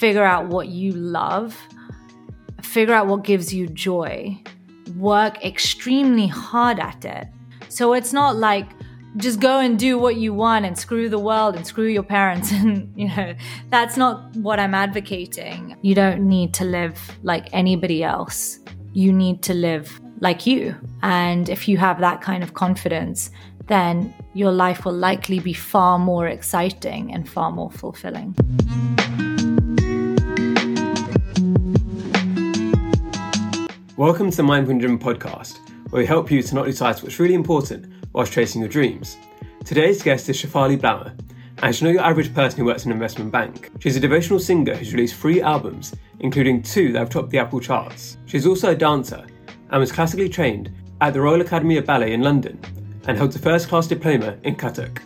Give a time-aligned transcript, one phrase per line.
[0.00, 1.54] figure out what you love,
[2.62, 4.34] figure out what gives you joy,
[4.96, 7.28] work extremely hard at it.
[7.68, 8.66] So it's not like
[9.18, 12.50] just go and do what you want and screw the world and screw your parents
[12.60, 13.34] and you know
[13.68, 15.76] that's not what I'm advocating.
[15.82, 18.58] You don't need to live like anybody else.
[18.94, 20.74] You need to live like you.
[21.02, 23.30] And if you have that kind of confidence,
[23.66, 28.34] then your life will likely be far more exciting and far more fulfilling.
[34.00, 35.58] Welcome to the Mindful Dream podcast,
[35.90, 38.70] where we help you to not lose sight of what's really important whilst chasing your
[38.70, 39.18] dreams.
[39.62, 41.14] Today's guest is Shivali Bhammer,
[41.58, 43.70] and she's not your average person who works in an investment bank.
[43.78, 47.60] She's a devotional singer who's released three albums, including two that have topped the Apple
[47.60, 48.16] charts.
[48.24, 49.26] She's also a dancer
[49.68, 52.58] and was classically trained at the Royal Academy of Ballet in London
[53.06, 55.02] and holds a first class diploma in Kathak.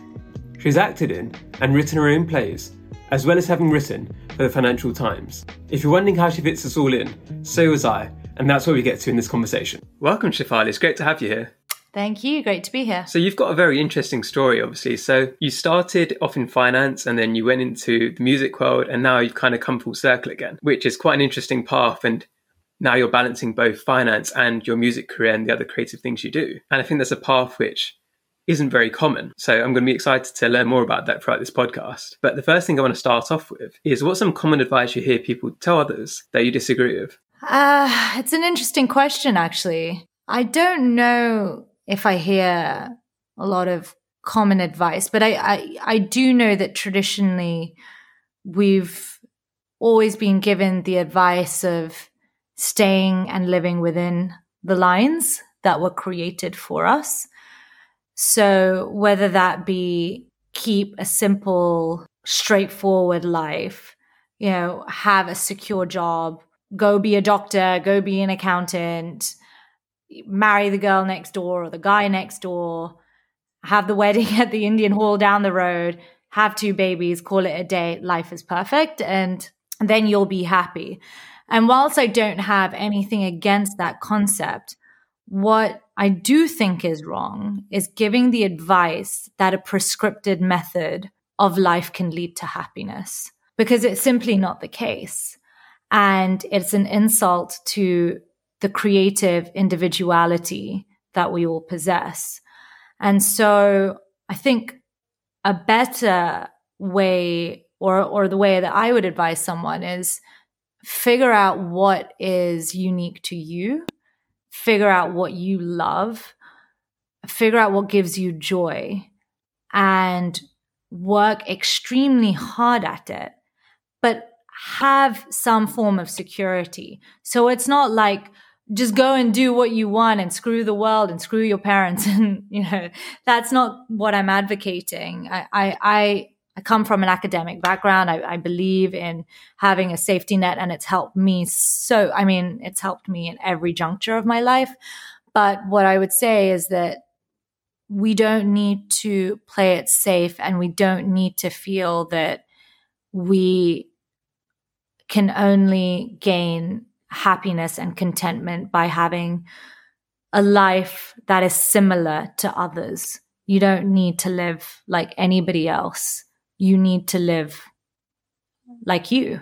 [0.57, 2.71] She's acted in and written her own plays,
[3.11, 5.45] as well as having written for the Financial Times.
[5.67, 8.73] If you're wondering how she fits this all in, so was I, and that's what
[8.73, 9.85] we get to in this conversation.
[9.99, 10.67] Welcome, Shivali.
[10.67, 11.51] It's great to have you here.
[11.93, 12.43] Thank you.
[12.43, 13.05] Great to be here.
[13.07, 14.97] So, you've got a very interesting story, obviously.
[14.97, 19.01] So, you started off in finance and then you went into the music world, and
[19.01, 22.03] now you've kind of come full circle again, which is quite an interesting path.
[22.03, 22.25] And
[22.81, 26.31] now you're balancing both finance and your music career and the other creative things you
[26.31, 26.59] do.
[26.69, 27.97] And I think that's a path which
[28.47, 29.31] isn't very common.
[29.37, 32.15] So I'm going to be excited to learn more about that throughout this podcast.
[32.21, 34.95] But the first thing I want to start off with is what's some common advice
[34.95, 37.17] you hear people tell others that you disagree with?
[37.41, 40.05] Uh, it's an interesting question, actually.
[40.27, 42.89] I don't know if I hear
[43.37, 47.75] a lot of common advice, but I, I, I do know that traditionally
[48.43, 49.19] we've
[49.79, 52.09] always been given the advice of
[52.57, 54.33] staying and living within
[54.63, 57.27] the lines that were created for us.
[58.15, 63.95] So whether that be keep a simple, straightforward life,
[64.39, 66.41] you know, have a secure job,
[66.75, 69.35] go be a doctor, go be an accountant,
[70.25, 72.95] marry the girl next door or the guy next door,
[73.63, 75.99] have the wedding at the Indian hall down the road,
[76.29, 79.49] have two babies, call it a day, life is perfect, and
[79.79, 80.99] then you'll be happy.
[81.47, 84.75] And whilst I don't have anything against that concept,
[85.27, 91.09] what I do think is wrong is giving the advice that a prescripted method
[91.39, 95.37] of life can lead to happiness because it's simply not the case.
[95.91, 98.19] And it's an insult to
[98.61, 102.41] the creative individuality that we all possess.
[102.99, 103.97] And so
[104.29, 104.75] I think
[105.43, 106.47] a better
[106.79, 110.19] way or, or the way that I would advise someone is
[110.83, 113.85] figure out what is unique to you,
[114.51, 116.33] figure out what you love,
[117.27, 119.05] figure out what gives you joy,
[119.73, 120.39] and
[120.91, 123.31] work extremely hard at it,
[124.01, 124.29] but
[124.79, 126.99] have some form of security.
[127.23, 128.31] So it's not like,
[128.73, 132.07] just go and do what you want and screw the world and screw your parents
[132.07, 132.89] and you know
[133.23, 136.29] that's not what i'm advocating i i, I
[136.63, 138.09] come from an academic background.
[138.09, 139.25] I, I, believe in
[139.57, 142.11] having a safety net, and it's helped me so.
[142.11, 144.73] I mean, it's helped me in every juncture of my life.
[145.33, 146.99] But what I would say is that
[147.89, 152.45] we don't need to play it safe, and we don't need to feel that
[153.11, 153.89] we
[155.07, 159.45] can only gain happiness and contentment by having
[160.33, 163.19] a life that is similar to others.
[163.45, 166.25] You don't need to live like anybody else
[166.57, 167.61] you need to live
[168.85, 169.41] like you.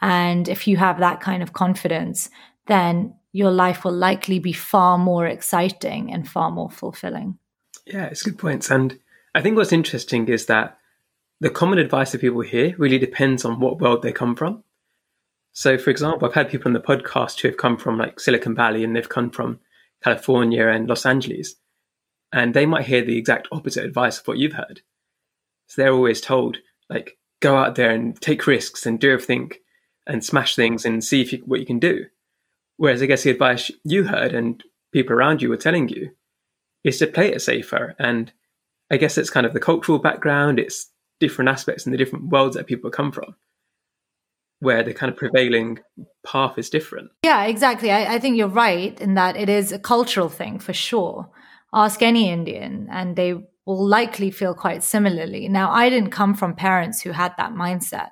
[0.00, 2.30] And if you have that kind of confidence,
[2.66, 7.38] then your life will likely be far more exciting and far more fulfilling.
[7.86, 8.70] Yeah, it's good points.
[8.70, 8.98] And
[9.34, 10.78] I think what's interesting is that
[11.40, 14.64] the common advice that people hear really depends on what world they come from.
[15.58, 18.54] So, for example, I've had people on the podcast who have come from like Silicon
[18.54, 19.58] Valley and they've come from
[20.04, 21.54] California and Los Angeles,
[22.30, 24.82] and they might hear the exact opposite advice of what you've heard.
[25.68, 26.58] So they're always told,
[26.90, 29.52] like, go out there and take risks and do everything
[30.06, 32.04] and smash things and see if you, what you can do.
[32.76, 36.10] Whereas I guess the advice you heard and people around you were telling you
[36.84, 37.94] is to play it safer.
[37.98, 38.30] And
[38.90, 42.56] I guess it's kind of the cultural background, it's different aspects in the different worlds
[42.56, 43.36] that people come from,
[44.60, 45.78] where the kind of prevailing
[46.24, 47.10] path is different.
[47.24, 47.90] Yeah, exactly.
[47.90, 51.28] I, I think you're right in that it is a cultural thing for sure.
[51.74, 53.34] Ask any Indian, and they
[53.66, 55.48] will likely feel quite similarly.
[55.48, 58.10] Now, I didn't come from parents who had that mindset.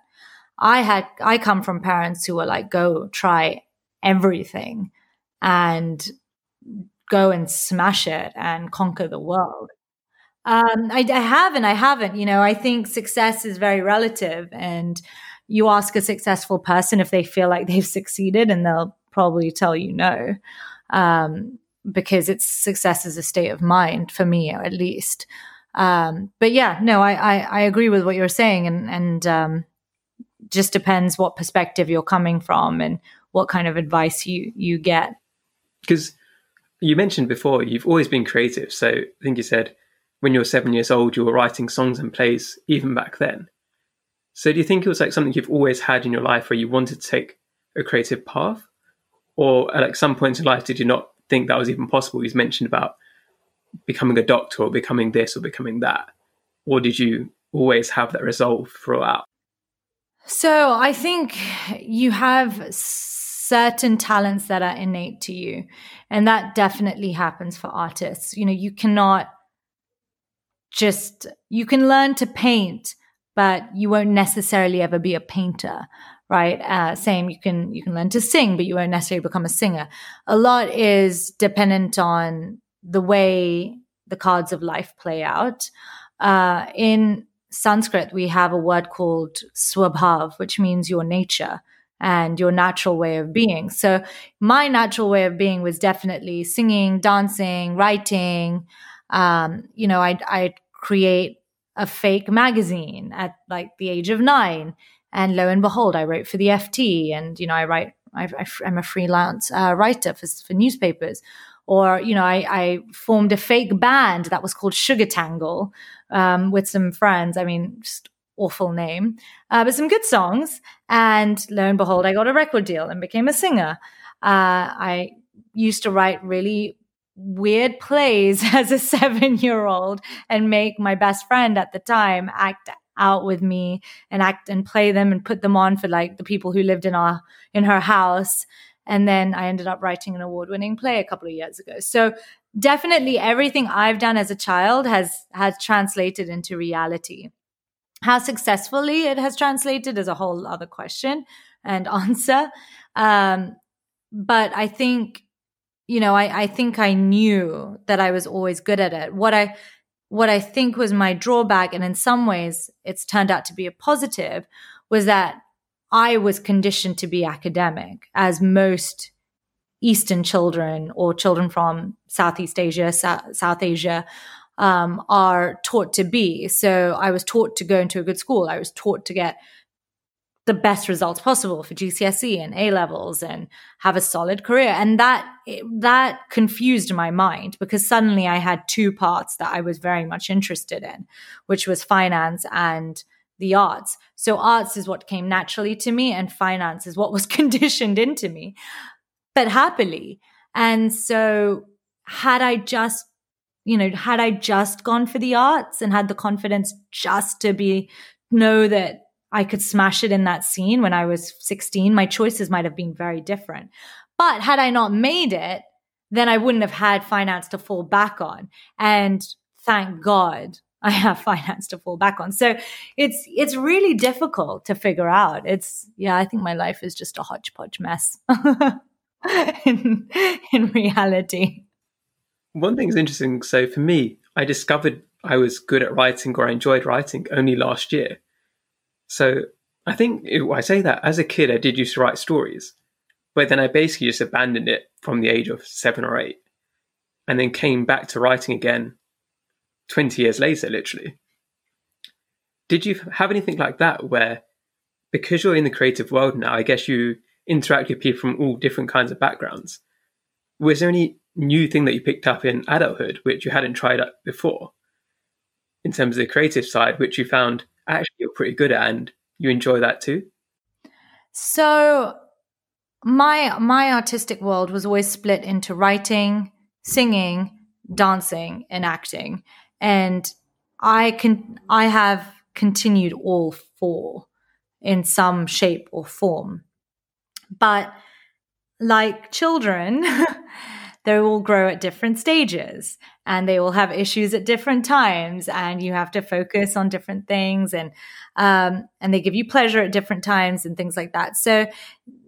[0.58, 3.62] I had, I come from parents who were like, go try
[4.02, 4.90] everything
[5.40, 6.06] and
[7.10, 9.70] go and smash it and conquer the world.
[10.44, 15.00] Um, I, I haven't, I haven't, you know, I think success is very relative and,
[15.46, 19.76] you ask a successful person if they feel like they've succeeded, and they'll probably tell
[19.76, 20.34] you no,
[20.90, 21.58] um,
[21.90, 25.26] because it's success is a state of mind for me, at least.
[25.74, 29.64] Um, but yeah, no, I, I, I agree with what you're saying, and and um,
[30.48, 33.00] just depends what perspective you're coming from and
[33.32, 35.14] what kind of advice you you get.
[35.80, 36.12] Because
[36.80, 38.72] you mentioned before, you've always been creative.
[38.72, 39.74] So I think you said
[40.20, 43.48] when you were seven years old, you were writing songs and plays even back then.
[44.34, 46.58] So do you think it was like something you've always had in your life where
[46.58, 47.38] you wanted to take
[47.78, 48.66] a creative path?
[49.36, 52.24] Or at like some points in life, did you not think that was even possible?
[52.24, 52.96] You mentioned about
[53.86, 56.08] becoming a doctor or becoming this or becoming that.
[56.66, 59.24] Or did you always have that resolve throughout?
[60.26, 61.36] So I think
[61.80, 65.66] you have certain talents that are innate to you.
[66.10, 68.36] And that definitely happens for artists.
[68.36, 69.28] You know, you cannot
[70.72, 72.94] just, you can learn to paint,
[73.34, 75.86] but you won't necessarily ever be a painter
[76.28, 79.44] right uh, same you can you can learn to sing but you won't necessarily become
[79.44, 79.88] a singer
[80.26, 83.76] a lot is dependent on the way
[84.06, 85.70] the cards of life play out
[86.20, 91.60] uh, in sanskrit we have a word called swabhav which means your nature
[92.00, 93.70] and your natural way of being.
[93.70, 94.04] So
[94.38, 98.66] my natural way of being was definitely singing, dancing, writing.
[99.08, 101.38] Um, you know, I'd, I'd create
[101.76, 104.74] a fake magazine at like the age of nine.
[105.12, 108.28] And lo and behold, I wrote for the FT and, you know, I write, I,
[108.64, 111.22] am a freelance uh, writer for, for newspapers.
[111.66, 115.72] Or, you know, I, I, formed a fake band that was called Sugar Tangle
[116.10, 117.36] um, with some friends.
[117.36, 119.16] I mean, just awful name,
[119.50, 120.60] uh, but some good songs.
[120.88, 123.78] And lo and behold, I got a record deal and became a singer.
[124.22, 125.12] Uh, I
[125.54, 126.76] used to write really
[127.16, 132.30] weird plays as a seven year old and make my best friend at the time
[132.34, 133.80] act out with me
[134.10, 136.84] and act and play them and put them on for like the people who lived
[136.84, 137.22] in our
[137.52, 138.46] in her house.
[138.86, 141.80] And then i ended up writing an award winning play a couple of years ago.
[141.80, 142.12] So
[142.56, 147.30] definitely everything i've done as a child has has translated into reality.
[148.02, 151.24] How successfully it has translated is a whole other question
[151.64, 152.50] and answer.
[152.94, 153.56] Um,
[154.12, 155.23] but I think,
[155.86, 159.14] you know, I, I think I knew that I was always good at it.
[159.14, 159.56] What I
[160.08, 163.66] what I think was my drawback, and in some ways it's turned out to be
[163.66, 164.46] a positive,
[164.90, 165.36] was that
[165.90, 169.10] I was conditioned to be academic, as most
[169.80, 174.06] Eastern children or children from Southeast Asia, South Asia
[174.56, 176.48] um, are taught to be.
[176.48, 178.48] So I was taught to go into a good school.
[178.48, 179.36] I was taught to get
[180.46, 183.48] the best results possible for GCSE and A levels and
[183.78, 184.68] have a solid career.
[184.68, 185.26] And that
[185.78, 190.28] that confused my mind because suddenly I had two parts that I was very much
[190.28, 191.06] interested in,
[191.46, 193.02] which was finance and
[193.38, 193.96] the arts.
[194.16, 198.28] So arts is what came naturally to me and finance is what was conditioned into
[198.28, 198.54] me.
[199.34, 200.20] But happily.
[200.54, 201.64] And so
[202.04, 203.06] had I just
[203.66, 207.54] you know, had I just gone for the arts and had the confidence just to
[207.54, 207.88] be,
[208.30, 209.03] know that
[209.34, 212.76] I could smash it in that scene when I was 16, my choices might have
[212.76, 213.70] been very different.
[214.16, 215.62] But had I not made it,
[216.12, 218.48] then I wouldn't have had finance to fall back on.
[218.78, 219.26] And
[219.62, 222.30] thank God I have finance to fall back on.
[222.30, 222.56] So
[222.96, 225.42] it's it's really difficult to figure out.
[225.46, 228.18] It's yeah, I think my life is just a hodgepodge mess
[229.66, 230.08] in
[230.52, 231.64] in reality.
[232.52, 233.42] One thing is interesting.
[233.42, 237.56] So for me, I discovered I was good at writing or I enjoyed writing only
[237.56, 238.18] last year.
[239.14, 239.42] So
[239.86, 242.74] I think I say that as a kid, I did used to write stories,
[243.32, 246.38] but then I basically just abandoned it from the age of seven or eight
[247.28, 248.96] and then came back to writing again
[249.90, 251.16] 20 years later, literally.
[252.68, 254.42] Did you have anything like that where,
[255.12, 257.14] because you're in the creative world now, I guess you
[257.46, 259.78] interact with people from all different kinds of backgrounds?
[260.58, 264.00] Was there any new thing that you picked up in adulthood, which you hadn't tried
[264.24, 264.72] before,
[265.84, 269.12] in terms of the creative side, which you found actually you're pretty good at and
[269.38, 270.24] you enjoy that too?
[271.32, 272.14] So
[273.04, 276.52] my my artistic world was always split into writing,
[276.84, 277.58] singing,
[277.94, 279.42] dancing, and acting.
[279.80, 280.30] And
[280.80, 284.26] I can I have continued all four
[284.80, 286.64] in some shape or form.
[287.58, 287.92] But
[288.80, 290.04] like children,
[291.04, 295.82] they will grow at different stages and they will have issues at different times and
[295.82, 297.92] you have to focus on different things and
[298.36, 301.66] um, and they give you pleasure at different times and things like that so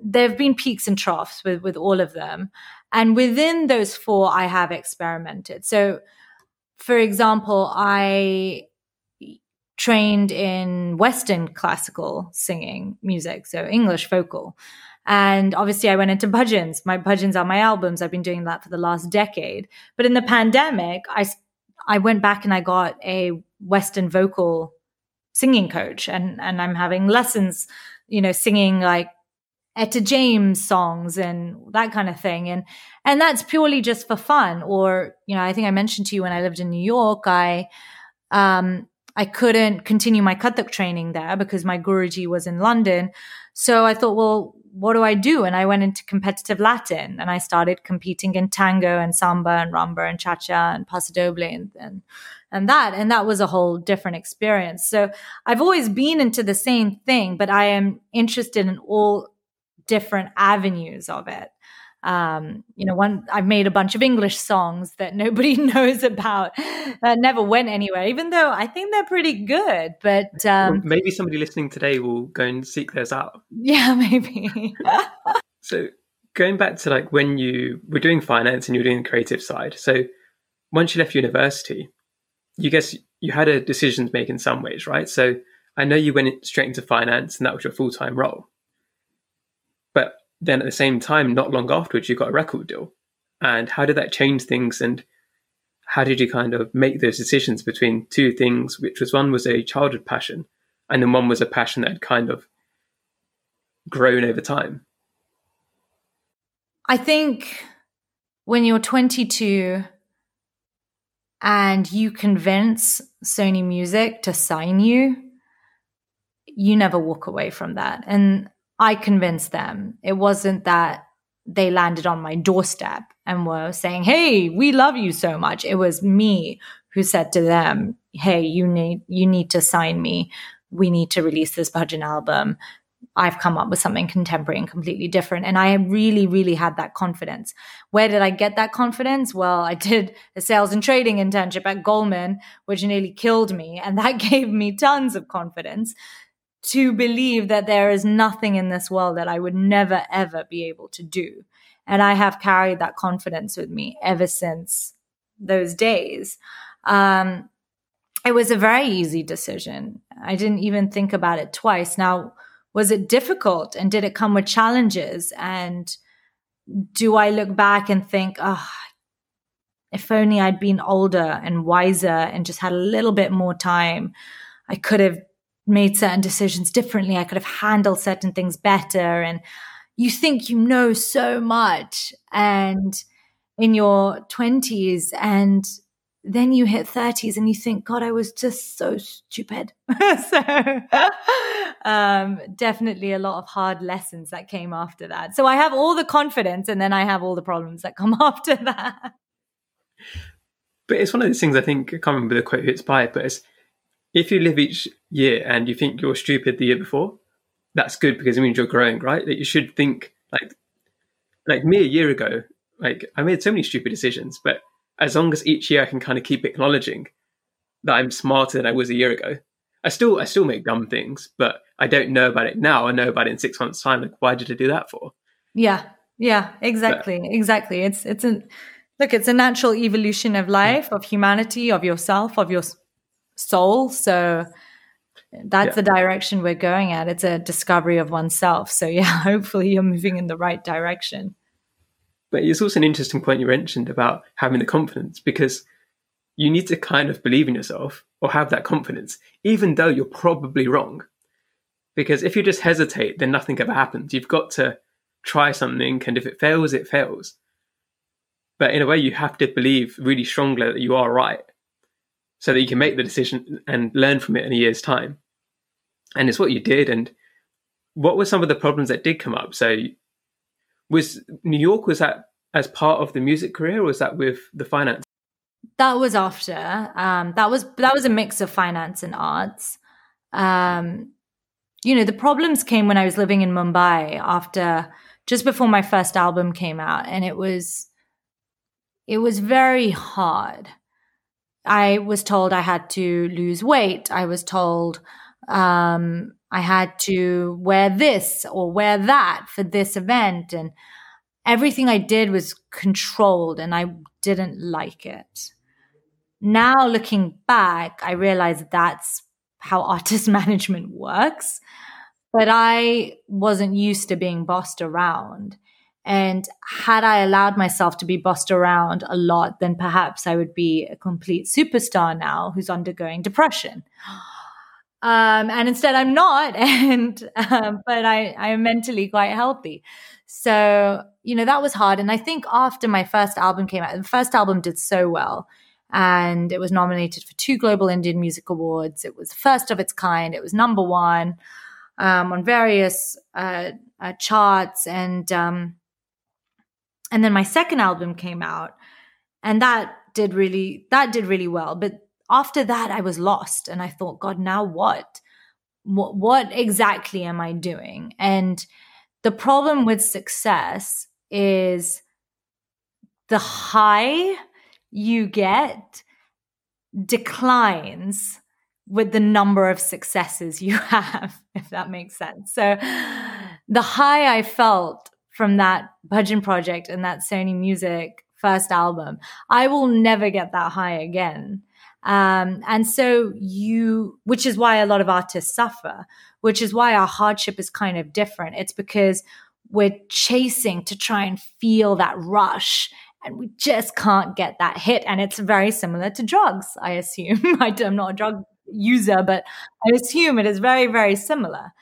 [0.02, 2.50] there have been peaks and troughs with with all of them
[2.92, 6.00] and within those four i have experimented so
[6.76, 8.62] for example i
[9.76, 14.56] trained in Western classical singing music, so English vocal.
[15.06, 16.84] And obviously, I went into bhajans.
[16.84, 18.02] My bhajans are my albums.
[18.02, 19.68] I've been doing that for the last decade.
[19.96, 21.26] But in the pandemic, I,
[21.86, 24.72] I went back and I got a Western vocal
[25.32, 27.68] singing coach, and, and I'm having lessons,
[28.08, 29.10] you know, singing like
[29.76, 32.48] Etta James songs and that kind of thing.
[32.48, 32.64] And
[33.04, 34.62] and that's purely just for fun.
[34.62, 37.24] Or, you know, I think I mentioned to you when I lived in New York,
[37.26, 37.68] I
[38.30, 43.10] um I couldn't continue my Kathak training there because my Guruji was in London.
[43.52, 45.44] So I thought, well, what do I do?
[45.44, 49.72] And I went into competitive Latin and I started competing in tango and samba and
[49.72, 52.02] rumba and cha-cha and paso doble and, and,
[52.52, 52.92] and that.
[52.94, 54.86] And that was a whole different experience.
[54.86, 55.10] So
[55.46, 59.30] I've always been into the same thing, but I am interested in all
[59.86, 61.50] different avenues of it
[62.06, 66.56] um, you know, one I've made a bunch of English songs that nobody knows about
[66.56, 69.96] that never went anywhere, even though I think they're pretty good.
[70.02, 73.42] But um, well, maybe somebody listening today will go and seek those out.
[73.50, 74.74] Yeah, maybe.
[75.60, 75.88] so
[76.34, 79.42] going back to like when you were doing finance and you were doing the creative
[79.42, 79.74] side.
[79.74, 80.04] So
[80.70, 81.88] once you left university,
[82.56, 85.08] you guess you had a decision to make in some ways, right?
[85.08, 85.36] So
[85.76, 88.48] I know you went straight into finance and that was your full time role.
[90.40, 92.92] Then at the same time, not long afterwards, you got a record deal.
[93.40, 94.80] And how did that change things?
[94.80, 95.04] And
[95.86, 99.46] how did you kind of make those decisions between two things, which was one was
[99.46, 100.46] a childhood passion,
[100.90, 102.46] and then one was a passion that had kind of
[103.88, 104.84] grown over time?
[106.88, 107.64] I think
[108.44, 109.84] when you're 22
[111.42, 115.16] and you convince Sony Music to sign you,
[116.46, 118.04] you never walk away from that.
[118.06, 118.48] And
[118.78, 119.98] I convinced them.
[120.02, 121.06] It wasn't that
[121.46, 125.64] they landed on my doorstep and were saying, Hey, we love you so much.
[125.64, 126.60] It was me
[126.92, 130.30] who said to them, Hey, you need, you need to sign me.
[130.70, 132.56] We need to release this bhajan album.
[133.14, 135.46] I've come up with something contemporary and completely different.
[135.46, 137.54] And I really, really had that confidence.
[137.90, 139.34] Where did I get that confidence?
[139.34, 143.80] Well, I did a sales and trading internship at Goldman, which nearly killed me.
[143.82, 145.94] And that gave me tons of confidence
[146.66, 150.68] to believe that there is nothing in this world that I would never, ever be
[150.68, 151.44] able to do.
[151.86, 154.94] And I have carried that confidence with me ever since
[155.38, 156.38] those days.
[156.84, 157.48] Um,
[158.24, 160.00] it was a very easy decision.
[160.20, 161.96] I didn't even think about it twice.
[161.96, 162.32] Now,
[162.74, 165.32] was it difficult and did it come with challenges?
[165.38, 165.96] And
[166.92, 168.68] do I look back and think, oh,
[169.92, 174.12] if only I'd been older and wiser and just had a little bit more time,
[174.68, 175.20] I could have
[175.66, 177.16] made certain decisions differently.
[177.16, 179.22] I could have handled certain things better.
[179.22, 179.40] And
[179.96, 182.94] you think you know so much and
[183.58, 185.64] in your 20s and
[186.28, 189.72] then you hit 30s and you think, God, I was just so stupid.
[190.28, 190.80] so,
[191.84, 195.36] um, definitely a lot of hard lessons that came after that.
[195.36, 198.16] So I have all the confidence and then I have all the problems that come
[198.20, 199.14] after that.
[200.88, 202.82] But it's one of those things I think, I can't remember the quote who it's
[202.82, 203.40] by, but it's
[204.14, 207.18] if you live each year and you think you're stupid the year before,
[207.74, 209.24] that's good because it means you're growing, right?
[209.26, 210.54] That you should think like
[211.46, 212.42] like me a year ago,
[212.80, 214.62] like I made so many stupid decisions, but
[214.98, 217.06] as long as each year I can kind of keep acknowledging
[217.84, 219.36] that I'm smarter than I was a year ago.
[219.84, 222.88] I still I still make dumb things, but I don't know about it now.
[222.88, 224.02] I know about it in six months' time.
[224.02, 225.12] Like, why did I do that for?
[225.54, 225.84] Yeah,
[226.18, 227.82] yeah, exactly, but, exactly.
[227.82, 228.42] It's it's a
[228.98, 229.14] look.
[229.14, 230.52] It's a natural evolution of hmm.
[230.52, 232.62] life, of humanity, of yourself, of your
[233.36, 233.88] soul.
[233.88, 234.46] So
[235.44, 235.74] that's yeah.
[235.74, 237.08] the direction we're going at.
[237.08, 238.70] It's a discovery of oneself.
[238.70, 241.34] So yeah, hopefully you're moving in the right direction.
[242.32, 245.64] But it's also an interesting point you mentioned about having the confidence because
[246.36, 250.04] you need to kind of believe in yourself or have that confidence, even though you're
[250.04, 251.04] probably wrong.
[251.94, 254.12] Because if you just hesitate, then nothing ever happens.
[254.12, 254.78] You've got to
[255.24, 257.34] try something, and if it fails, it fails.
[258.58, 261.40] But in a way, you have to believe really strongly that you are right
[262.46, 265.18] so that you can make the decision and learn from it in a year's time.
[266.14, 266.88] And it's what you did.
[266.88, 267.10] And
[267.94, 269.52] what were some of the problems that did come up?
[269.52, 269.78] So,
[270.88, 274.38] was New York was that as part of the music career, or was that with
[274.54, 275.04] the finance?
[275.78, 276.92] That was after.
[276.94, 279.78] Um, that was that was a mix of finance and arts.
[280.32, 281.14] Um,
[281.82, 284.94] you know, the problems came when I was living in Mumbai after
[285.26, 287.88] just before my first album came out, and it was
[289.08, 290.68] it was very hard
[291.66, 294.10] I was told I had to lose weight.
[294.10, 295.00] I was told
[295.48, 300.52] um, I had to wear this or wear that for this event.
[300.52, 300.70] And
[301.44, 303.86] everything I did was controlled and I
[304.22, 305.52] didn't like it.
[306.40, 309.22] Now looking back, I realize that's
[309.58, 311.60] how artist management works,
[312.32, 315.56] but I wasn't used to being bossed around.
[316.06, 320.54] And had I allowed myself to be bossed around a lot, then perhaps I would
[320.54, 323.82] be a complete superstar now who's undergoing depression.
[325.02, 329.84] Um, and instead, I'm not, and um, but I, I am mentally quite healthy.
[330.24, 332.00] So you know that was hard.
[332.00, 335.48] And I think after my first album came out, the first album did so well,
[335.92, 339.04] and it was nominated for two Global Indian Music Awards.
[339.04, 340.34] It was first of its kind.
[340.34, 341.36] It was number one
[341.98, 345.76] um, on various uh, uh, charts, and um,
[347.10, 348.76] and then my second album came out
[349.42, 351.74] and that did really that did really well.
[351.74, 355.20] But after that i was lost and i thought god now what?
[355.84, 358.14] What, what exactly am i doing?
[358.18, 358.64] And
[359.22, 362.02] the problem with success is
[363.28, 364.36] the high
[364.90, 366.02] you get
[367.04, 368.40] declines
[368.88, 372.52] with the number of successes you have, if that makes sense.
[372.52, 372.76] So
[373.68, 379.18] the high I felt from that Bhajan project and that Sony Music first album.
[379.50, 381.62] I will never get that high again.
[382.04, 386.06] Um, and so you, which is why a lot of artists suffer,
[386.40, 388.56] which is why our hardship is kind of different.
[388.56, 389.22] It's because
[389.70, 392.90] we're chasing to try and feel that rush
[393.24, 395.04] and we just can't get that hit.
[395.06, 397.40] And it's very similar to drugs, I assume.
[397.60, 399.44] I'm not a drug user, but
[399.84, 401.72] I assume it is very, very similar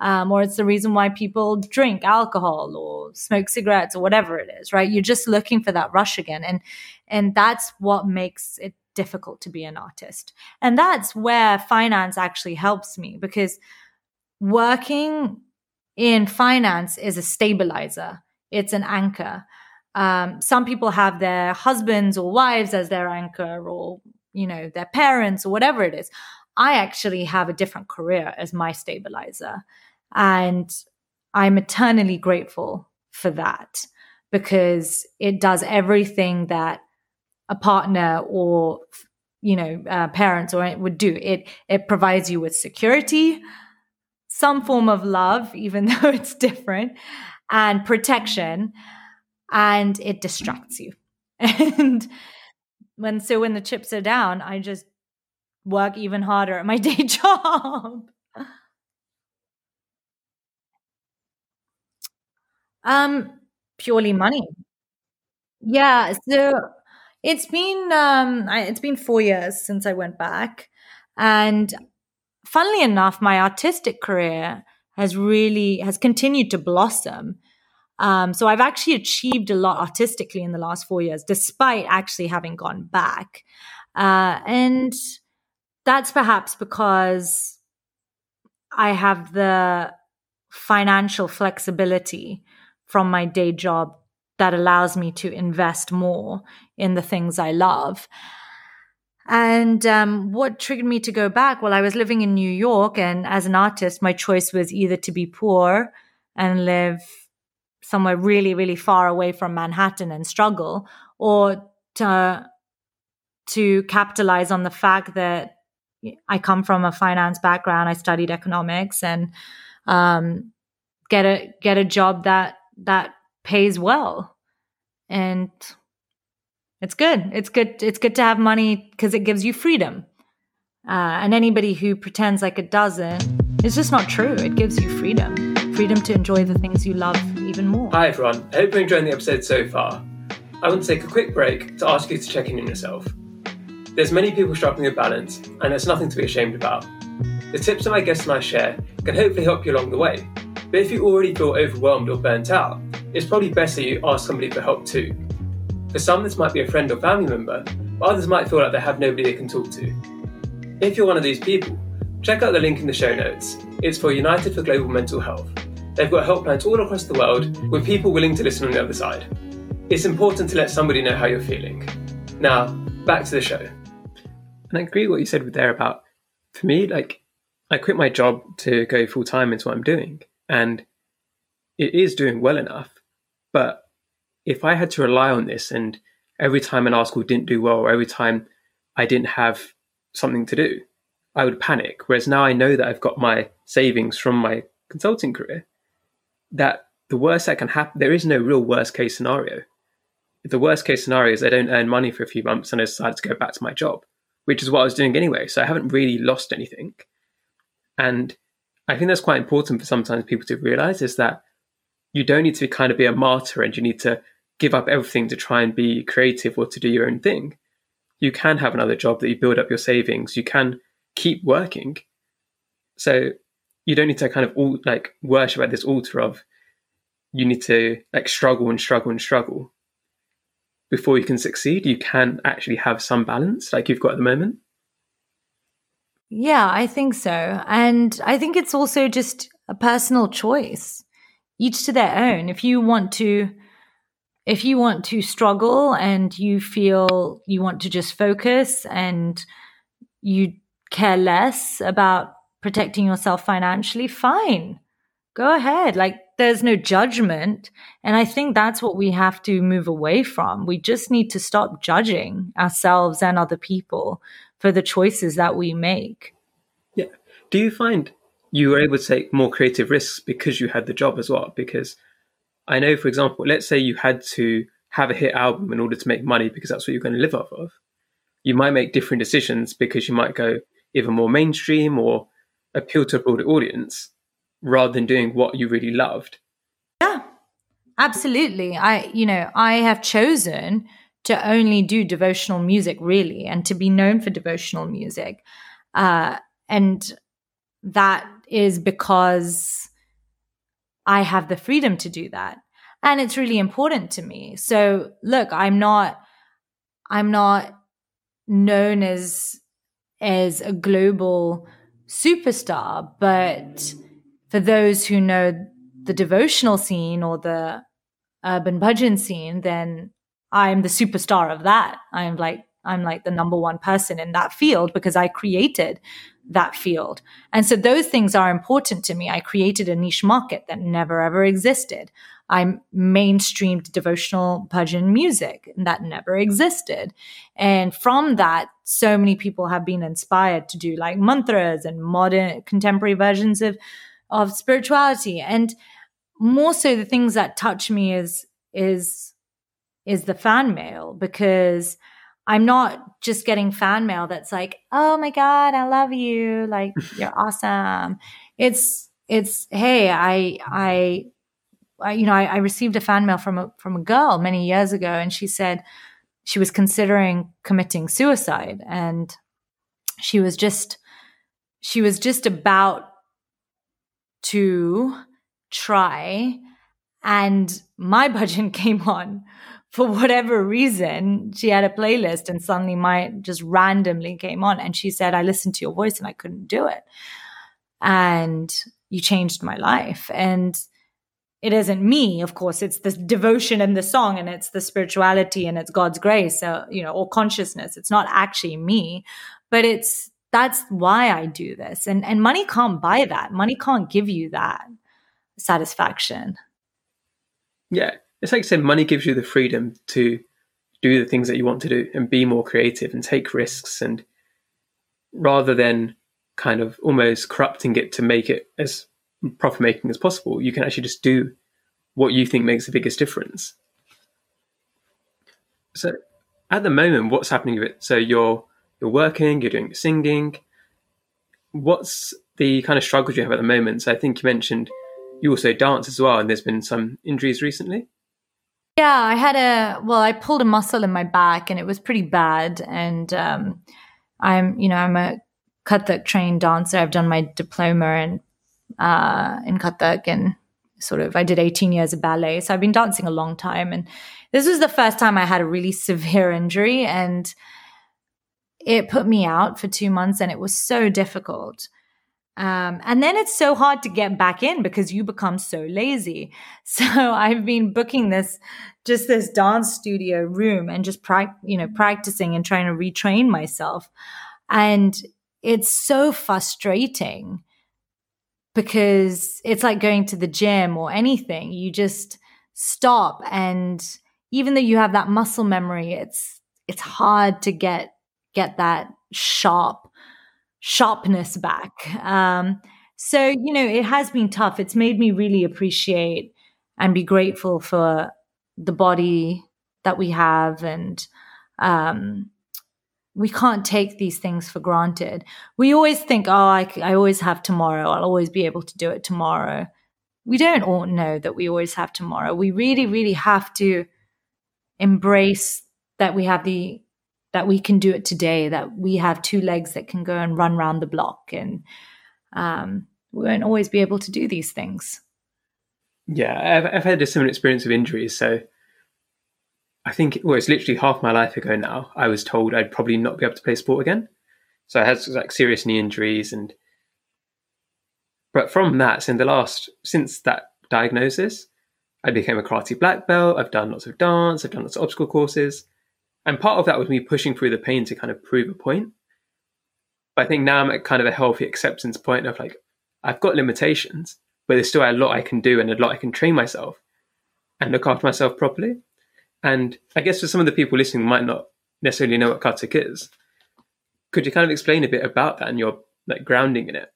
[0.00, 4.48] um, or it's the reason why people drink alcohol or smoke cigarettes or whatever it
[4.60, 4.90] is, right?
[4.90, 6.60] You're just looking for that rush again, and
[7.06, 12.54] and that's what makes it difficult to be an artist, and that's where finance actually
[12.54, 13.58] helps me because
[14.40, 15.40] working
[15.96, 18.22] in finance is a stabilizer.
[18.50, 19.44] It's an anchor.
[19.94, 24.00] Um, some people have their husbands or wives as their anchor, or
[24.32, 26.10] you know their parents or whatever it is.
[26.56, 29.64] I actually have a different career as my stabilizer.
[30.14, 30.70] And
[31.34, 33.86] I'm eternally grateful for that
[34.32, 36.80] because it does everything that
[37.48, 38.80] a partner or
[39.42, 41.18] you know uh, parents or it would do.
[41.20, 43.40] It it provides you with security
[44.28, 46.92] some form of love even though it's different
[47.50, 48.72] and protection
[49.52, 50.92] and it distracts you.
[51.40, 52.06] And
[53.00, 54.84] when so when the chips are down i just
[55.64, 58.02] work even harder at my day job
[62.84, 63.40] Um,
[63.78, 64.42] purely money.
[65.60, 66.52] Yeah, so
[67.22, 70.70] it's been um I, it's been 4 years since I went back
[71.18, 71.72] and
[72.46, 74.64] funnily enough my artistic career
[74.96, 77.38] has really has continued to blossom.
[77.98, 82.28] Um, so I've actually achieved a lot artistically in the last four years, despite actually
[82.28, 83.44] having gone back.
[83.94, 84.92] Uh, and
[85.84, 87.58] that's perhaps because
[88.72, 89.92] I have the
[90.50, 92.42] financial flexibility
[92.90, 93.96] from my day job
[94.38, 96.42] that allows me to invest more
[96.76, 98.08] in the things I love.
[99.28, 101.62] And um, what triggered me to go back?
[101.62, 104.96] Well, I was living in New York, and as an artist, my choice was either
[104.96, 105.92] to be poor
[106.36, 107.00] and live
[107.82, 112.46] somewhere really, really far away from Manhattan and struggle, or to
[113.50, 115.56] to capitalize on the fact that
[116.28, 117.88] I come from a finance background.
[117.88, 119.32] I studied economics and
[119.86, 120.52] um,
[121.08, 123.14] get a get a job that that
[123.44, 124.36] pays well.
[125.08, 125.50] And
[126.80, 127.30] it's good.
[127.32, 130.06] It's good it's good to have money because it gives you freedom.
[130.88, 133.22] Uh, and anybody who pretends like it doesn't
[133.62, 134.32] it's just not true.
[134.32, 135.34] It gives you freedom.
[135.74, 137.90] Freedom to enjoy the things you love even more.
[137.92, 138.48] Hi everyone.
[138.54, 140.02] I hope you're enjoying the episode so far.
[140.62, 143.06] I want to take a quick break to ask you to check in on yourself.
[143.94, 146.86] There's many people struggling with balance and there's nothing to be ashamed about.
[147.52, 150.26] The tips that my guests and i share can hopefully help you along the way
[150.70, 152.80] but if you already feel overwhelmed or burnt out,
[153.12, 155.14] it's probably best that you ask somebody for help too.
[155.90, 157.64] For some, this might be a friend or family member,
[157.98, 159.92] but others might feel like they have nobody they can talk to.
[160.80, 161.76] If you're one of these people,
[162.22, 163.56] check out the link in the show notes.
[163.82, 165.50] It's for United for Global Mental Health.
[165.96, 168.92] They've got helplines all across the world with people willing to listen on the other
[168.92, 169.26] side.
[169.90, 171.86] It's important to let somebody know how you're feeling.
[172.38, 172.68] Now,
[173.04, 173.58] back to the show.
[173.58, 176.04] And I agree with what you said there about,
[176.54, 177.22] for me, like,
[177.72, 180.84] I quit my job to go full time into what I'm doing and
[181.78, 182.90] it is doing well enough.
[183.52, 183.84] But
[184.44, 185.98] if I had to rely on this and
[186.40, 188.48] every time an article didn't do well, or every time
[188.96, 189.74] I didn't have
[190.12, 190.80] something to do,
[191.36, 192.08] I would panic.
[192.08, 195.66] Whereas now I know that I've got my savings from my consulting career,
[196.50, 199.62] that the worst that can happen, there is no real worst case scenario.
[200.42, 202.86] The worst case scenario is I don't earn money for a few months and I
[202.86, 204.04] decide to go back to my job,
[204.46, 205.46] which is what I was doing anyway.
[205.46, 206.94] So I haven't really lost anything.
[207.96, 208.36] And
[208.90, 211.44] I think that's quite important for sometimes people to realize is that
[212.12, 214.20] you don't need to kind of be a martyr and you need to
[214.58, 217.56] give up everything to try and be creative or to do your own thing.
[218.18, 220.36] You can have another job that you build up your savings.
[220.36, 220.80] You can
[221.14, 221.98] keep working.
[222.98, 223.30] So
[223.86, 226.44] you don't need to kind of all like worship at this altar of
[227.32, 229.72] you need to like struggle and struggle and struggle
[230.90, 231.86] before you can succeed.
[231.86, 234.56] You can actually have some balance like you've got at the moment.
[236.30, 237.62] Yeah, I think so.
[237.66, 241.04] And I think it's also just a personal choice,
[241.58, 242.48] each to their own.
[242.48, 243.50] If you want to,
[244.46, 249.44] if you want to struggle and you feel you want to just focus and
[250.22, 250.52] you
[250.90, 254.78] care less about protecting yourself financially, fine.
[255.34, 255.96] Go ahead.
[255.96, 257.70] Like there's no judgment.
[258.04, 260.64] And I think that's what we have to move away from.
[260.64, 264.22] We just need to stop judging ourselves and other people
[264.60, 266.34] for the choices that we make.
[266.94, 267.06] Yeah.
[267.50, 268.12] Do you find
[268.52, 271.52] you were able to take more creative risks because you had the job as well?
[271.56, 271.96] Because
[272.68, 275.96] I know, for example, let's say you had to have a hit album in order
[275.96, 277.72] to make money because that's what you're going to live off of.
[278.42, 280.58] You might make different decisions because you might go
[280.94, 282.28] even more mainstream or
[282.74, 284.10] appeal to a broader audience
[284.62, 286.38] rather than doing what you really loved.
[287.00, 287.22] Yeah,
[287.98, 288.76] absolutely.
[288.76, 290.86] I, you know, I have chosen
[291.24, 295.44] to only do devotional music really and to be known for devotional music.
[295.94, 296.36] Uh,
[296.68, 297.12] and
[297.82, 299.88] that is because
[301.06, 302.58] I have the freedom to do that.
[303.02, 304.56] And it's really important to me.
[304.56, 306.20] So look, I'm not,
[307.08, 307.74] I'm not
[308.46, 309.58] known as,
[310.20, 311.66] as a global
[312.08, 313.94] superstar, but
[314.48, 315.66] for those who know
[316.02, 317.82] the devotional scene or the
[318.44, 320.10] urban bhajan scene, then
[320.52, 321.98] I'm the superstar of that.
[322.12, 326.00] I'm like, I'm like the number one person in that field because I created
[326.48, 327.22] that field.
[327.52, 329.28] And so those things are important to me.
[329.28, 332.10] I created a niche market that never ever existed.
[332.48, 337.14] I mainstreamed devotional bhajan music that never existed.
[337.54, 342.62] And from that, so many people have been inspired to do like mantras and modern
[342.62, 343.78] contemporary versions of,
[344.30, 345.40] of spirituality.
[345.40, 345.72] And
[346.40, 349.34] more so the things that touch me is, is
[350.06, 351.96] is the fan mail because
[352.46, 356.66] I'm not just getting fan mail that's like, oh my God, I love you.
[356.66, 358.18] Like, you're awesome.
[358.58, 361.24] It's, it's, hey, I, I,
[362.00, 364.66] I you know, I, I, received a fan mail from a, from a girl many
[364.66, 365.84] years ago and she said
[366.44, 369.36] she was considering committing suicide and
[370.18, 370.98] she was just,
[371.80, 373.10] she was just about
[374.42, 375.14] to
[375.70, 376.58] try
[377.22, 379.44] and my bhajan came on
[379.90, 384.78] for whatever reason, she had a playlist and suddenly my just randomly came on.
[384.78, 387.02] And she said, I listened to your voice and I couldn't do it.
[388.00, 388.72] And
[389.10, 390.30] you changed my life.
[390.32, 390.80] And
[391.60, 395.66] it isn't me, of course, it's the devotion and the song and it's the spirituality
[395.66, 397.98] and it's God's grace, uh, you know, or consciousness.
[397.98, 399.24] It's not actually me,
[399.70, 402.06] but it's that's why I do this.
[402.06, 403.52] And and money can't buy that.
[403.52, 404.86] Money can't give you that
[405.58, 406.56] satisfaction.
[407.90, 410.40] Yeah it's like I said, money gives you the freedom to
[411.02, 414.02] do the things that you want to do and be more creative and take risks
[414.02, 414.24] and
[415.32, 416.16] rather than
[416.56, 419.06] kind of almost corrupting it to make it as
[419.58, 421.52] profit making as possible, you can actually just do
[422.14, 423.74] what you think makes the biggest difference.
[425.94, 426.12] So
[426.70, 428.04] at the moment, what's happening with it?
[428.04, 428.64] So you're
[429.00, 430.56] you're working, you're doing singing.
[431.72, 434.02] What's the kind of struggles you have at the moment?
[434.02, 434.90] So I think you mentioned
[435.40, 438.08] you also dance as well, and there's been some injuries recently.
[439.00, 441.98] Yeah, I had a well, I pulled a muscle in my back and it was
[441.98, 442.82] pretty bad.
[442.86, 443.80] And um,
[444.38, 445.38] I'm, you know, I'm a
[445.86, 446.98] Kathak trained dancer.
[446.98, 448.40] I've done my diploma in
[448.98, 450.54] uh, in Kathak and
[450.98, 452.60] sort of I did 18 years of ballet.
[452.60, 453.94] So I've been dancing a long time.
[453.94, 454.06] And
[454.52, 457.54] this was the first time I had a really severe injury and
[458.84, 461.88] it put me out for two months and it was so difficult.
[462.60, 466.52] Um, and then it's so hard to get back in because you become so lazy.
[466.84, 468.58] So I've been booking this,
[469.06, 473.48] just this dance studio room and just, pra- you know, practicing and trying to retrain
[473.48, 474.10] myself.
[474.68, 475.16] And
[475.62, 477.62] it's so frustrating
[478.74, 481.72] because it's like going to the gym or anything.
[481.72, 482.38] You just
[482.74, 483.40] stop.
[483.50, 484.04] And
[484.50, 488.14] even though you have that muscle memory, it's, it's hard to get,
[488.52, 490.09] get that sharp
[490.80, 491.92] sharpness back.
[492.24, 492.80] Um,
[493.16, 494.80] so, you know, it has been tough.
[494.80, 496.54] It's made me really appreciate
[496.98, 498.30] and be grateful for
[498.76, 499.62] the body
[500.04, 501.26] that we have and
[501.78, 502.50] um,
[503.34, 505.44] we can't take these things for granted.
[505.76, 508.10] We always think, oh, I, I always have tomorrow.
[508.10, 509.86] I'll always be able to do it tomorrow.
[510.44, 512.54] We don't all know that we always have tomorrow.
[512.54, 514.06] We really, really have to
[514.98, 515.82] embrace
[516.18, 517.00] that we have the
[517.52, 518.68] that we can do it today.
[518.68, 521.84] That we have two legs that can go and run around the block, and
[522.54, 525.20] um, we won't always be able to do these things.
[526.26, 528.36] Yeah, I've, I've had a similar experience of injuries.
[528.36, 528.60] So
[530.04, 532.10] I think, well, it's literally half my life ago now.
[532.14, 534.28] I was told I'd probably not be able to play sport again.
[534.86, 536.72] So I had like serious knee injuries and,
[538.52, 541.66] but from that, in the last, since that diagnosis,
[542.24, 543.58] I became a karate black belt.
[543.58, 544.64] I've done lots of dance.
[544.64, 545.84] I've done lots of obstacle courses.
[546.46, 548.74] And part of that was me pushing through the pain to kind of prove a
[548.74, 549.10] point.
[550.34, 552.76] But I think now I'm at kind of a healthy acceptance point of like,
[553.22, 556.16] I've got limitations, but there's still a lot I can do and a lot I
[556.16, 556.96] can train myself
[557.80, 558.96] and look after myself properly.
[559.62, 561.66] And I guess for some of the people listening might not
[562.02, 563.28] necessarily know what Kathak is.
[564.32, 567.12] Could you kind of explain a bit about that and your like grounding in it?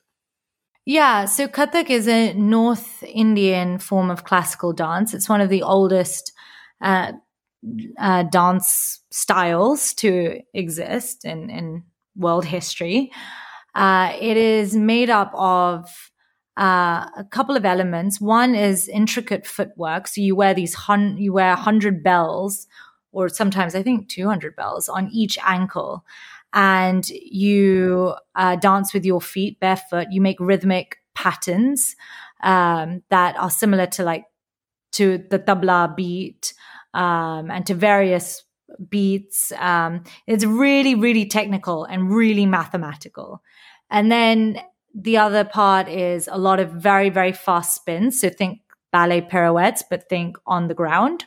[0.86, 5.14] Yeah, so Kathak is a North Indian form of classical dance.
[5.14, 6.32] It's one of the oldest
[6.82, 7.12] uh,
[7.98, 11.82] uh, dance styles to exist in, in
[12.16, 13.10] world history.
[13.74, 16.10] Uh, it is made up of
[16.56, 18.20] uh, a couple of elements.
[18.20, 20.06] One is intricate footwork.
[20.06, 22.66] So you wear these hun- you wear hundred bells,
[23.10, 26.04] or sometimes I think two hundred bells on each ankle,
[26.52, 30.08] and you uh, dance with your feet barefoot.
[30.10, 31.96] You make rhythmic patterns
[32.44, 34.24] um, that are similar to like
[34.92, 36.54] to the tabla beat
[36.94, 38.42] um, and to various
[38.88, 39.52] beats.
[39.58, 43.42] Um, it's really, really technical and really mathematical.
[43.90, 44.60] And then
[44.94, 48.20] the other part is a lot of very, very fast spins.
[48.20, 48.60] So think
[48.92, 51.24] ballet pirouettes, but think on the ground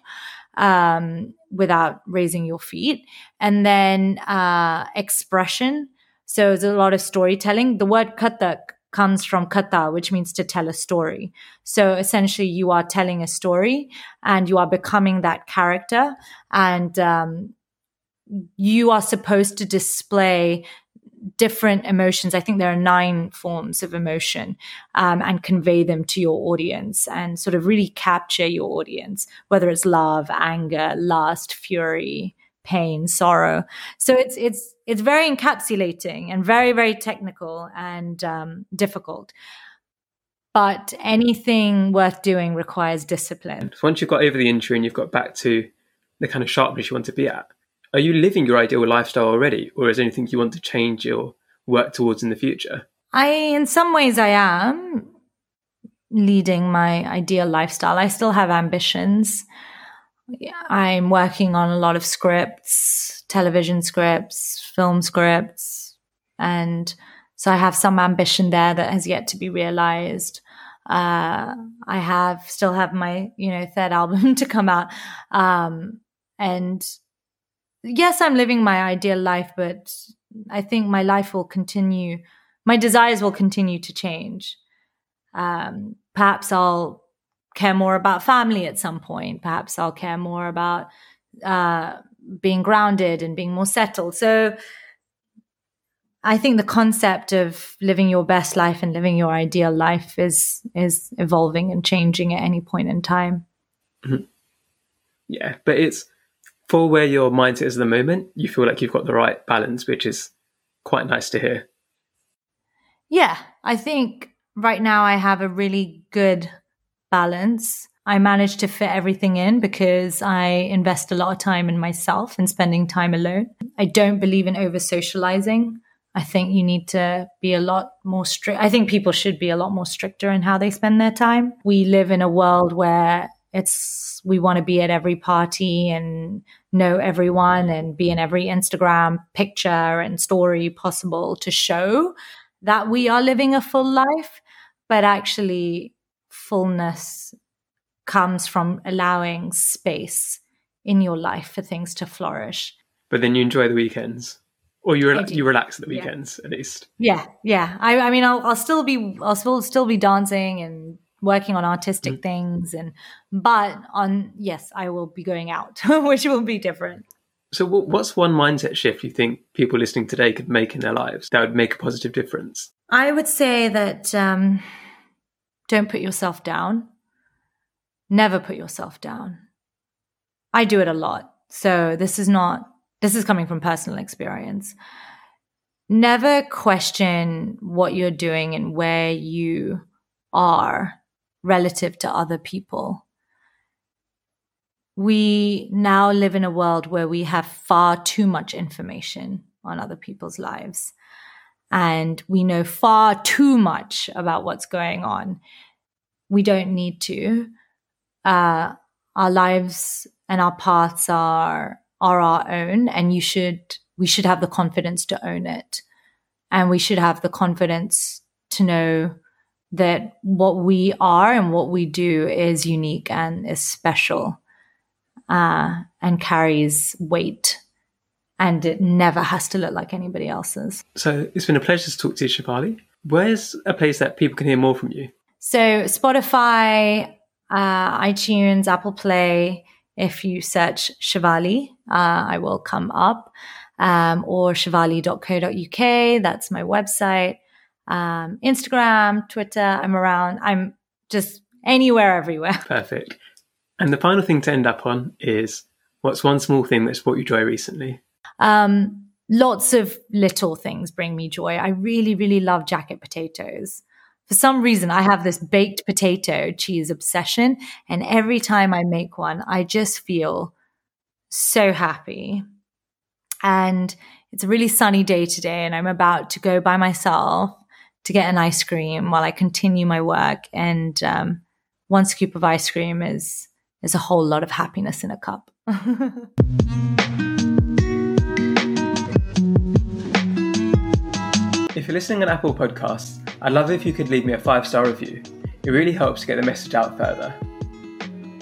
[0.55, 3.05] um, without raising your feet.
[3.39, 5.89] And then uh, expression.
[6.25, 7.77] So there's a lot of storytelling.
[7.77, 8.59] The word kathak
[8.97, 11.31] comes from katha, which means to tell a story.
[11.63, 13.89] So essentially, you are telling a story
[14.23, 16.15] and you are becoming that character.
[16.51, 17.53] And um,
[18.55, 20.65] you are supposed to display
[21.37, 22.33] different emotions.
[22.33, 24.57] I think there are nine forms of emotion
[24.95, 29.69] um, and convey them to your audience and sort of really capture your audience, whether
[29.69, 32.35] it's love, anger, lust, fury,
[32.67, 33.63] pain, sorrow.
[33.97, 39.33] So it's it's it's very encapsulating and very very technical and um, difficult.
[40.53, 43.71] But anything worth doing requires discipline.
[43.75, 45.69] So once you've got over the injury and you've got back to
[46.19, 47.47] the kind of sharpness you want to be at,
[47.93, 51.07] are you living your ideal lifestyle already, or is there anything you want to change
[51.07, 51.35] or
[51.67, 52.87] work towards in the future?
[53.13, 55.07] I, in some ways, I am
[56.11, 57.97] leading my ideal lifestyle.
[57.97, 59.45] I still have ambitions.
[60.69, 65.95] I'm working on a lot of scripts, television scripts, film scripts,
[66.37, 66.93] and
[67.35, 70.41] so I have some ambition there that has yet to be realized.
[70.89, 71.53] Uh,
[71.87, 74.91] I have still have my you know third album to come out,
[75.31, 76.01] um,
[76.37, 76.85] and
[77.83, 79.93] yes, I'm living my ideal life, but
[80.49, 82.19] I think my life will continue,
[82.65, 84.57] my desires will continue to change.
[85.33, 87.06] Um, perhaps I'll
[87.57, 89.41] care more about family at some point.
[89.41, 90.89] Perhaps I'll care more about
[91.43, 91.95] uh,
[92.39, 94.13] being grounded and being more settled.
[94.13, 94.55] So
[96.23, 100.61] I think the concept of living your best life and living your ideal life is
[100.75, 103.47] is evolving and changing at any point in time.
[104.05, 104.25] Mm-hmm.
[105.27, 106.05] Yeah, but it's
[106.69, 109.43] for where your mindset is at the moment, you feel like you've got the right
[109.47, 110.29] balance, which is
[110.85, 111.69] quite nice to hear.
[113.09, 116.51] Yeah, I think right now I have a really good
[117.11, 117.87] balance.
[118.05, 122.39] I manage to fit everything in because I invest a lot of time in myself
[122.39, 123.49] and spending time alone.
[123.77, 125.79] I don't believe in over socializing.
[126.15, 128.59] I think you need to be a lot more strict.
[128.59, 131.53] I think people should be a lot more stricter in how they spend their time.
[131.63, 136.41] We live in a world where it's we want to be at every party and
[136.71, 142.13] know everyone and be in every Instagram picture and story possible to show
[142.61, 144.41] that we are living a full life.
[144.89, 145.93] But actually,
[146.47, 147.33] fullness
[148.05, 150.39] comes from allowing space
[150.85, 152.75] in your life for things to flourish.
[153.09, 154.39] But then you enjoy the weekends,
[154.81, 156.47] or you you relax at the weekends yeah.
[156.47, 156.87] at least.
[156.97, 157.77] Yeah, yeah.
[157.79, 161.65] I, I mean, I'll, I'll still be I'll still still be dancing and working on
[161.65, 162.21] artistic mm.
[162.21, 162.91] things and
[163.31, 167.05] but on yes i will be going out which will be different
[167.51, 171.27] so what's one mindset shift you think people listening today could make in their lives
[171.31, 174.61] that would make a positive difference i would say that um,
[175.67, 176.87] don't put yourself down
[178.09, 179.37] never put yourself down
[180.53, 182.67] i do it a lot so this is not
[183.01, 184.75] this is coming from personal experience.
[185.89, 189.81] Never question what you're doing and where you
[190.33, 190.95] are
[191.43, 193.05] relative to other people.
[194.95, 199.95] We now live in a world where we have far too much information on other
[199.95, 200.93] people's lives.
[201.71, 205.41] And we know far too much about what's going on.
[206.29, 207.47] We don't need to.
[208.23, 208.73] Uh,
[209.15, 214.41] our lives and our paths are are our own, and you should we should have
[214.41, 215.81] the confidence to own it,
[216.51, 219.15] and we should have the confidence to know
[219.71, 224.39] that what we are and what we do is unique and is special
[225.29, 227.59] uh, and carries weight
[228.39, 230.83] and it never has to look like anybody else's.
[230.95, 232.79] So it's been a pleasure to talk to you, Shivali.
[233.03, 235.09] Where's a place that people can hear more from you?
[235.39, 237.13] So Spotify,
[237.49, 239.65] uh, iTunes, Apple Play.
[239.95, 243.31] If you search Shivali, uh, I will come up.
[243.79, 246.23] Um, or shivali.co.uk.
[246.23, 247.37] That's my website.
[247.87, 249.61] Um, Instagram, Twitter.
[249.61, 250.39] I'm around.
[250.41, 250.73] I'm
[251.09, 252.53] just anywhere, everywhere.
[252.67, 253.17] Perfect.
[253.79, 255.63] And the final thing to end up on is
[256.01, 258.01] what's one small thing that's brought you joy recently?
[258.39, 261.55] Um, lots of little things bring me joy.
[261.55, 263.83] I really, really love jacket potatoes.
[264.27, 267.57] For some reason, I have this baked potato cheese obsession.
[267.87, 270.53] And every time I make one, I just feel
[271.29, 272.43] so happy.
[273.41, 273.95] And
[274.31, 277.51] it's a really sunny day today, and I'm about to go by myself
[278.03, 280.45] to get an ice cream while I continue my work.
[280.51, 281.41] And um,
[281.87, 283.47] one scoop of ice cream is
[283.83, 285.51] is a whole lot of happiness in a cup.
[291.87, 294.67] If you're listening on Apple Podcasts, I'd love if you could leave me a five
[294.67, 295.23] star review.
[295.63, 297.29] It really helps to get the message out further.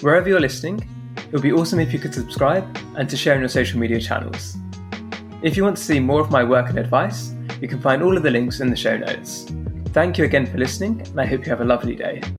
[0.00, 0.84] Wherever you're listening,
[1.16, 4.00] it would be awesome if you could subscribe and to share on your social media
[4.00, 4.56] channels.
[5.42, 8.16] If you want to see more of my work and advice, you can find all
[8.16, 9.46] of the links in the show notes.
[9.90, 12.20] Thank you again for listening, and I hope you have a lovely day.